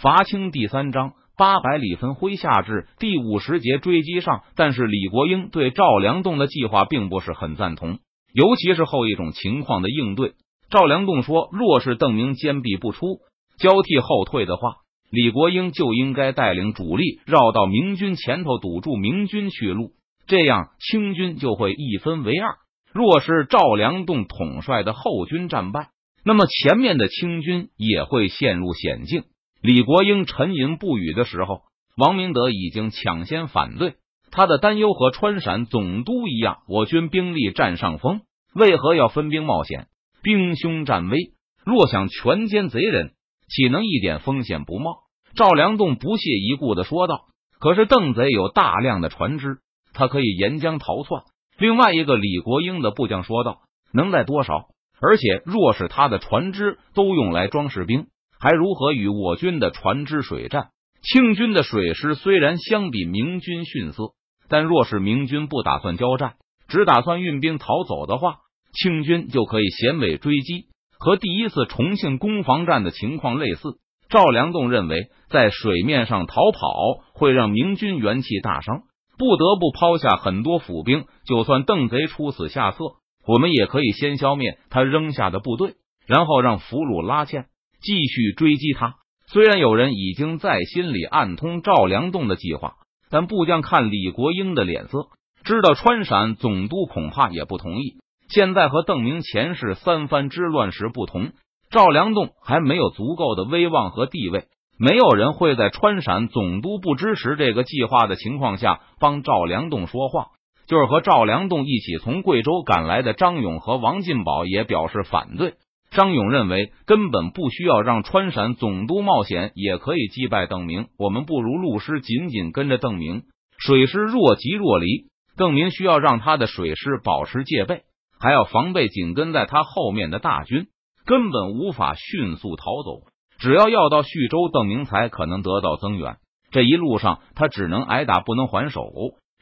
[0.00, 7.98] 伐清第三章八百里分麾下至第五十节追击上，但是李国英对赵良栋的计划并不是很赞同，
[8.32, 10.34] 尤其是后一种情况的应对。
[10.70, 13.18] 赵良栋说：“若是邓明坚壁不出，
[13.58, 14.74] 交替后退的话，
[15.10, 19.94] 李国英就应该带领主力绕到明军前头，堵住明军去路，
[20.28, 22.54] 这样清军就会一分为二。
[22.92, 25.88] 若是赵良栋统帅的后军战败，
[26.24, 29.24] 那么前面的清军也会陷入险境。”
[29.60, 31.62] 李国英沉吟不语的时候，
[31.96, 33.94] 王明德已经抢先反对。
[34.30, 38.20] 他的担忧和川陕总督一样，我军兵力占上风，
[38.54, 39.88] 为何要分兵冒险？
[40.22, 41.16] 兵凶战危，
[41.64, 43.14] 若想全歼贼人，
[43.48, 44.98] 岂能一点风险不冒？
[45.34, 47.22] 赵良栋不屑一顾的说道。
[47.58, 49.58] 可是邓贼有大量的船只，
[49.92, 51.22] 他可以沿江逃窜。
[51.58, 54.68] 另外一个李国英的部将说道：“能带多少？
[55.00, 58.06] 而且若是他的船只都用来装士兵。”
[58.40, 60.68] 还如何与我军的船只水战？
[61.02, 64.14] 清军的水师虽然相比明军逊色，
[64.48, 66.34] 但若是明军不打算交战，
[66.68, 68.36] 只打算运兵逃走的话，
[68.72, 70.66] 清军就可以衔尾追击，
[70.98, 73.78] 和第一次重庆攻防战的情况类似。
[74.08, 78.82] 赵良栋认为，在水面上逃跑会让明军元气大伤，
[79.18, 81.04] 不得不抛下很多府兵。
[81.26, 82.78] 就算邓贼出此下策，
[83.26, 85.74] 我们也可以先消灭他扔下的部队，
[86.06, 87.46] 然后让俘虏拉纤。
[87.80, 88.94] 继续追击他。
[89.26, 92.74] 虽然有人已经在心里暗通赵良栋的计划，
[93.10, 95.08] 但部将看李国英的脸色，
[95.44, 97.96] 知道川陕总督恐怕也不同意。
[98.28, 101.32] 现在和邓明前世三藩之乱时不同，
[101.70, 104.44] 赵良栋还没有足够的威望和地位，
[104.78, 110.28] 没有人会在川陕总督不支持这个计划的情况下帮赵良栋说话。
[110.66, 115.54] 就是和赵良栋一起从贵州赶来的张勇和王进宝也表示反对。
[115.90, 120.88] 张勇认为根本不需要让川陕总督冒险，也可以击败邓明。
[120.98, 123.22] 我们不如陆师紧紧跟着邓明，
[123.58, 125.08] 水师若即若离。
[125.36, 127.82] 邓明需要让他的水师保持戒备，
[128.20, 130.66] 还要防备紧跟在他后面的大军，
[131.06, 133.06] 根本无法迅速逃走。
[133.38, 136.16] 只要要到徐州，邓明才可能得到增援。
[136.50, 138.90] 这一路上他只能挨打，不能还手。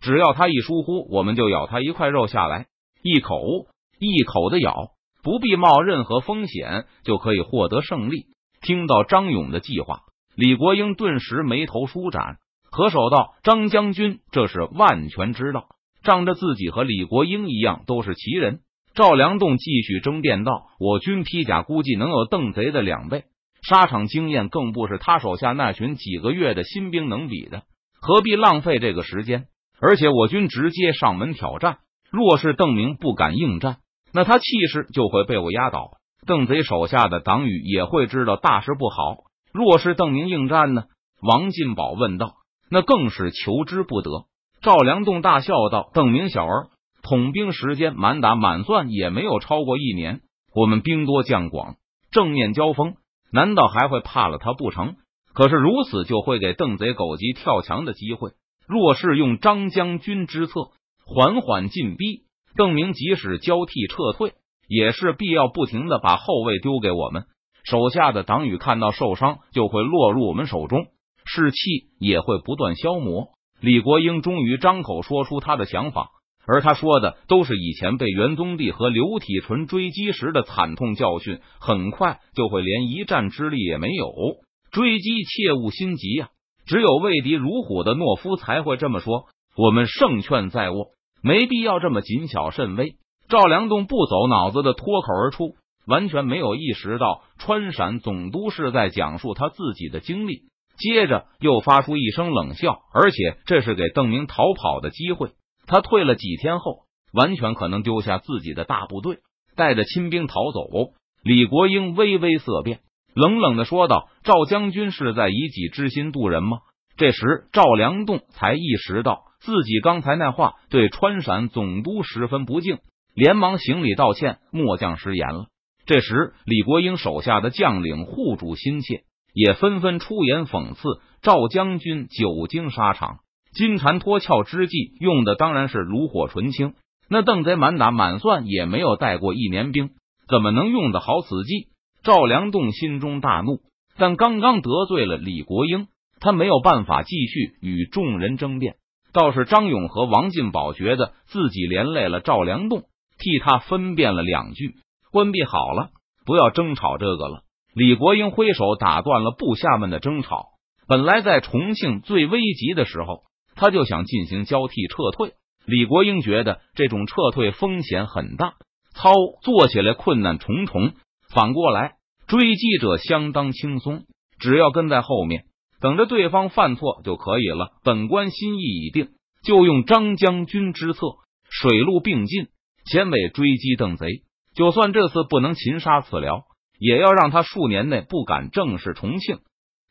[0.00, 2.66] 只要他一疏忽，我们就咬他一块肉下来，
[3.02, 3.40] 一口
[3.98, 4.92] 一口的咬。
[5.22, 8.26] 不必冒任何风险就可以获得胜利。
[8.60, 10.00] 听到张勇的计划，
[10.36, 12.38] 李国英顿时眉头舒展，
[12.70, 15.66] 合手道：“张将军，这是万全之道。
[16.02, 18.60] 仗着自己和李国英一样都是奇人。”
[18.94, 23.24] 赵良栋继续争辩道：“我军披甲估计能有邓贼的两倍，
[23.62, 27.62] 沙场经验更不是他手下那群几个月的新兵能比的，
[28.00, 29.46] 何必浪费这个时间？
[29.80, 31.78] 而且我军直接上门挑战，
[32.10, 33.78] 若是邓明不敢应战。”
[34.12, 35.92] 那他气势就会被我压倒，
[36.26, 39.24] 邓贼手下的党羽也会知道大事不好。
[39.52, 40.84] 若是邓明应战呢？
[41.20, 42.34] 王进宝问道。
[42.74, 44.24] 那更是求之不得。
[44.62, 46.68] 赵良栋大笑道：“邓明小儿
[47.02, 50.22] 统兵时间满打满算也没有超过一年，
[50.54, 51.74] 我们兵多将广，
[52.10, 52.94] 正面交锋，
[53.30, 54.94] 难道还会怕了他不成？
[55.34, 58.30] 可是如此就会给邓贼狗急跳墙的机会。
[58.66, 60.70] 若是用张将军之策，
[61.04, 62.22] 缓缓进逼。”
[62.56, 64.34] 邓明即使交替撤退，
[64.68, 67.24] 也是必要不停的把后卫丢给我们
[67.64, 70.86] 手下的党羽，看到受伤就会落入我们手中，
[71.24, 71.58] 士气
[71.98, 73.28] 也会不断消磨。
[73.60, 76.10] 李国英终于张口说出他的想法，
[76.46, 84.12] 而他说的都是以前被元宗帝和刘体纯追击时的惨痛教训，很快就会连一战之力也没有。
[84.72, 86.30] 追击切勿心急呀，
[86.66, 89.26] 只有畏敌如虎的懦夫才会这么说。
[89.56, 90.88] 我们胜券在握。
[91.22, 92.96] 没必要这么谨小慎微。
[93.28, 95.54] 赵良栋不走脑子的脱口而出，
[95.86, 100.42] 完全没有意识到川陕总督是在讲述他自己的经历。
[100.76, 105.30] 接着又发出一声冷笑，而且这是给邓明逃跑的机会。
[105.66, 106.80] 他退了几天后，
[107.12, 109.18] 完全可能丢下自己的大部队，
[109.54, 110.66] 带着亲兵逃走。
[111.22, 112.80] 李国英微微色变，
[113.14, 116.58] 冷冷的说道：“赵将军是在以己之心度人吗？”
[116.96, 119.24] 这时，赵良栋才意识到。
[119.44, 122.78] 自己刚才那话对川陕总督十分不敬，
[123.12, 125.46] 连忙行礼道歉：“末将失言了。”
[125.84, 129.02] 这时，李国英手下的将领护主心切，
[129.34, 133.18] 也纷纷出言讽刺赵将军久经沙场，
[133.52, 136.74] 金蝉脱壳之计用的当然是炉火纯青。
[137.08, 139.90] 那邓贼满打满算也没有带过一年兵，
[140.28, 141.66] 怎么能用得好此计？
[142.04, 143.58] 赵良栋心中大怒，
[143.98, 145.88] 但刚刚得罪了李国英，
[146.20, 148.76] 他没有办法继续与众人争辩。
[149.12, 152.84] 倒是张勇和王进宝觉得自己连累了赵良栋，
[153.18, 154.74] 替他分辨了两句
[155.12, 155.90] ：“关闭好了，
[156.24, 157.42] 不要争吵这个了。”
[157.74, 160.48] 李国英挥手打断了部下们的争吵。
[160.86, 163.22] 本来在重庆最危急的时候，
[163.54, 165.34] 他就想进行交替撤退。
[165.64, 168.54] 李国英觉得这种撤退风险很大，
[168.94, 169.12] 操
[169.42, 170.92] 作起来困难重重。
[171.32, 171.92] 反过来，
[172.26, 174.02] 追击者相当轻松，
[174.38, 175.44] 只要跟在后面，
[175.82, 177.72] 等着对方犯错就可以了。
[177.82, 179.08] 本官心意已定，
[179.44, 181.00] 就用张将军之策，
[181.50, 182.46] 水陆并进，
[182.86, 184.22] 前尾追击邓贼。
[184.54, 186.44] 就算这次不能擒杀此辽，
[186.78, 189.40] 也要让他数年内不敢正视重庆。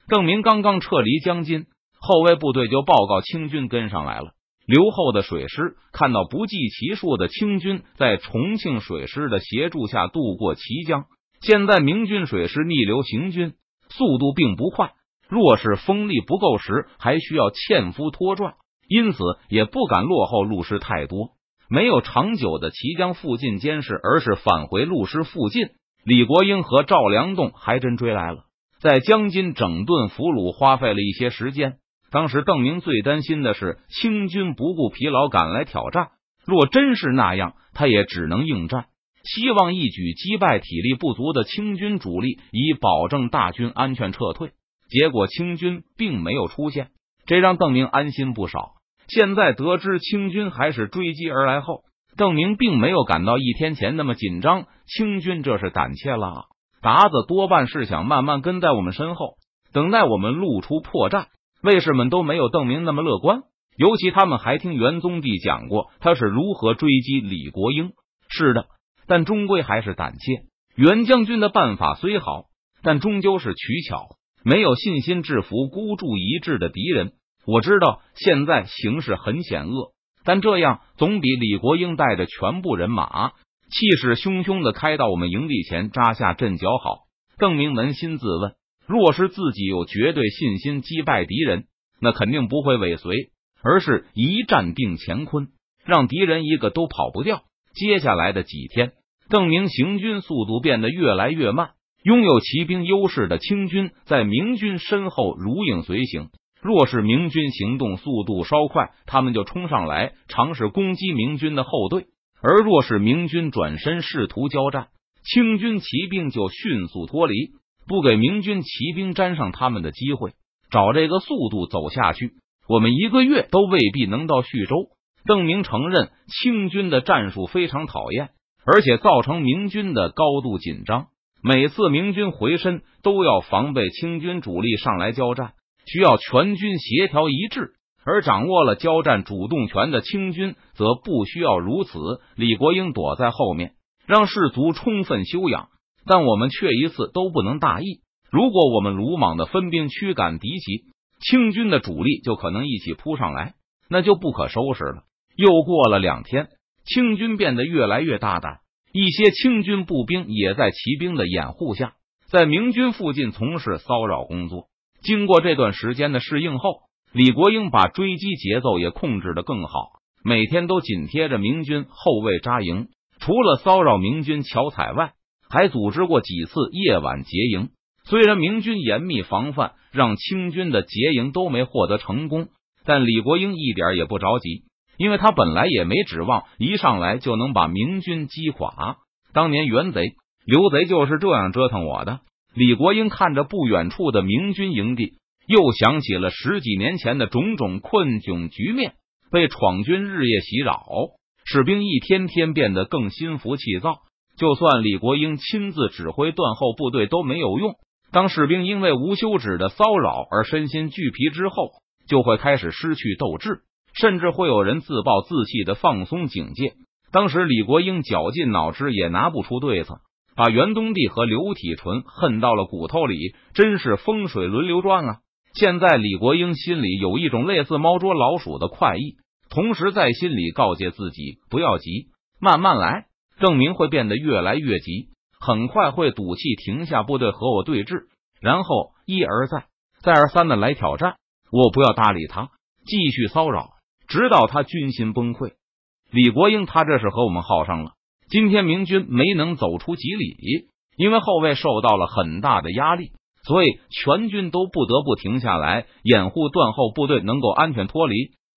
[0.08, 1.66] 邓明刚刚撤离江津，
[2.00, 4.32] 后卫部队就报告清军跟上来了。
[4.66, 11.06] 刘后的水师看到不计其数的清军在重庆水师的协助下渡过綦江，
[11.42, 13.56] 现在明军水师逆流行军，
[13.90, 14.94] 速度并不快。
[15.31, 18.56] 若是风力不够时，还需要纤夫拖拽，
[18.89, 21.30] 因此也不敢落后陆师太多。
[21.69, 25.69] 没有长久的綦江附近监视，而是返回陆师附近。
[26.04, 28.44] 李国英和赵良栋还真追来了，
[28.81, 31.77] 在江津整顿俘虏花费了一些时间。
[32.12, 36.10] 当时邓明最担心的是清军不顾疲劳赶来挑战，
[36.45, 38.88] 若真是那样，他也只能应战，
[39.24, 44.51] 希望一举击败体力不足的清军主力，以保证大军安全撤退。
[44.92, 46.90] 结果清军并没有出现，
[47.26, 48.74] 这让邓明安心不少。
[49.08, 51.84] 现在得知清军还是追击而来后，
[52.18, 54.66] 邓明并没有感到一天前那么紧张。
[54.86, 56.48] 清军这是胆怯了，
[56.82, 59.36] 达子多半是想慢慢跟在我们身后，
[59.72, 61.28] 等待我们露出破绽。
[61.64, 63.44] 卫士们都没有邓明那么乐观，
[63.78, 67.92] 尤其他们还听元宗帝讲过他是如何追击李国英。
[68.28, 68.66] 是的，
[69.08, 70.44] 但终归还是胆怯。
[70.76, 72.46] 袁将军的办法虽好，
[72.82, 74.08] 但终究是取巧，
[74.44, 77.14] 没有信心制服孤注一掷的敌人。
[77.46, 79.94] 我知道现在形势很险恶，
[80.24, 83.30] 但这样总比李国英带着全部人马
[83.70, 87.00] 气势汹汹的开到我们营地前扎下阵脚好。
[87.38, 88.54] 邓明扪心自问。
[88.88, 91.66] 若是自己有绝对信心击败敌人，
[92.02, 93.30] 那肯定不会尾随，
[93.64, 95.48] 而是一战定乾坤，
[95.86, 97.44] 让敌人一个都跑不掉。
[97.74, 98.92] 接下来的几天，
[99.30, 101.70] 邓明行军速度变得越来越慢，
[102.03, 106.30] 拥有骑兵优势的清军在明军身后如影随形。
[106.62, 112.03] 若是明军行动速度稍快，他们就冲上来尝试攻击明军的后队；
[112.42, 114.88] 而若是明军转身试图交战，
[115.24, 117.51] 清军骑兵就迅速脱离。
[117.88, 120.33] 不给明军骑兵沾上他们的机会，
[120.69, 122.33] 找这个速度走下去，
[122.68, 124.89] 我们一个月都未必能到徐州。
[125.25, 128.30] 邓明承认清军的战术非常讨厌，
[128.65, 131.07] 而且造成明军的高度紧张。
[131.44, 135.54] 每次明军回身都要防备清军主力上来交战，
[135.86, 137.74] 需要全军协调一致。
[138.04, 142.00] 而掌握了交战主动权的清军则不需要如此。
[142.36, 143.74] 李国英躲在后面，
[144.08, 145.70] 让士卒充分休养。
[146.04, 148.02] 但我们却一次都不能大意。
[148.32, 150.86] 如果我们鲁莽的分兵驱赶敌骑，
[151.20, 153.54] 清军的主力就可能一起扑上来，
[153.88, 155.04] 那就不可收拾了。
[155.36, 156.50] 又过了两天，
[156.84, 158.62] 清军变得越来越大胆，
[158.94, 161.94] 一些清军步兵也在骑兵的掩护下，
[162.30, 164.68] 在明军附近从事骚扰工作。
[165.02, 169.94] 经过这段时间的适应后，李国英把追击节奏也控制的更好，
[170.24, 172.90] 每天都紧贴着明军后卫扎营，
[173.20, 175.14] 除了骚扰明军巧采外。
[175.54, 177.72] 还组织过几次夜晚劫营，
[178.06, 182.48] 虽然明军严密防范，让清军的劫营都没获得成功，
[182.86, 184.63] 但李国英一点也不着急，
[185.01, 188.98] 因为他本来也没指望一上来就能把明军击垮。
[189.34, 190.13] 当年袁贼、
[190.46, 192.20] 刘贼就是这样折腾我的。
[192.53, 195.13] 李国英看着不远处的明军营地，
[195.48, 198.93] 又想起了十几年前的种种困窘局面，
[199.31, 200.86] 被闯军日夜袭扰，
[201.46, 204.01] 士兵一天天变得更心浮气躁。
[204.38, 207.74] 就算李国英亲自指挥断后部队都没有用。
[208.12, 211.72] 当士兵因为无休止的骚扰而身心俱疲之后，
[212.08, 213.62] 就会开始失去斗志，
[213.93, 216.74] 甚至会有人自暴自弃的放松警戒。
[217.12, 220.00] 当时李国英绞尽脑汁也拿不出对策，
[220.36, 225.17] 把袁东帝和刘体纯恨到了骨头里，真是风水轮流转啊！
[225.53, 229.15] 现在李国英心里有一种类似猫捉老鼠的快意，
[229.50, 232.07] 同时在心里告诫自己不要急，
[232.39, 233.07] 慢慢来。
[233.41, 238.03] 郑明会变得越来越急，很快会赌气停下部队和我对峙，
[238.39, 239.65] 然后一而再、
[240.01, 241.15] 再而三的来挑战。
[241.51, 242.50] 我不要搭理他，
[242.86, 243.71] 继续骚扰，
[244.12, 245.53] 直到他军心崩溃。
[246.12, 247.91] 李国英，他这是和我们耗上了。
[248.27, 250.36] 今天明军没能走出几里，
[250.98, 253.12] 因为后卫受到了很大的压力，
[253.48, 258.15] 所以全军都不得不停下来掩护断后部队能够安全脱离。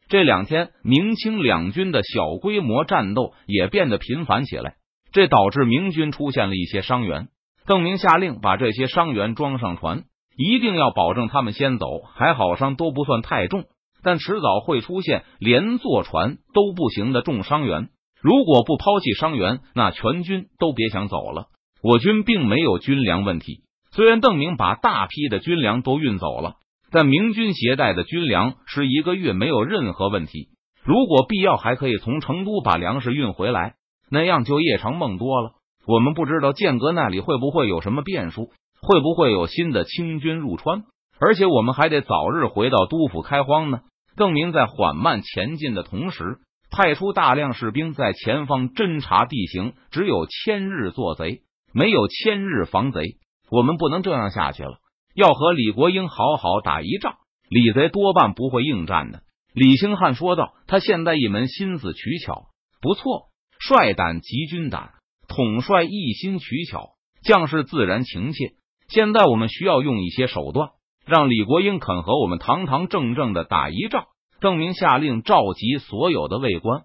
[0.09, 4.75] 这两天，明清两军的小规模战斗也变得频繁起来，
[5.13, 7.29] 这导致明军出现了一些伤员。
[7.65, 10.03] 邓明下令把这些伤员装上船，
[10.37, 12.01] 一定要保证他们先走。
[12.01, 13.67] 还好伤都不算太重，
[14.05, 17.89] 但迟早会出现连坐船都不行的重伤员。
[18.21, 21.47] 如果不抛弃伤员，那全军都别想走了。
[21.83, 26.55] 我军并没有军粮问题，虽然邓明把大批的军粮都运走了，
[26.91, 30.49] 但明军携带的军粮是一个月没有任何问题。
[30.83, 33.75] 如果必要，还可以从成都把粮食运回来，
[34.11, 35.53] 那样就夜长梦多了。
[35.87, 40.85] 我们不知道剑阁那里会不会有什么变数，会不会有新的清军入川，
[41.21, 43.81] 而且我们还得早日回到都府开荒呢。
[44.17, 46.39] 邓明在缓慢前进的同时，
[46.71, 49.75] 派出大量士兵在前方侦察地形。
[49.91, 51.43] 只有千日做贼，
[51.73, 53.17] 没有千日防贼。
[53.51, 54.79] 我们不能这样下去了，
[55.15, 57.17] 要和李国英好好打一仗。
[57.49, 59.23] 李贼多半不会应战的。
[59.53, 62.47] 李兴汉说道：“他现在一门心思取巧，
[62.81, 63.29] 不错，
[63.61, 64.95] 率胆集军胆。”
[65.29, 66.91] 统帅一心取巧，
[67.25, 68.53] 将士自然情切。
[68.89, 70.71] 现在我们需要用一些手段，
[71.07, 74.07] 让李国英肯和我们堂堂正正的打一仗。
[74.41, 76.83] 邓明下令召集所有的卫官。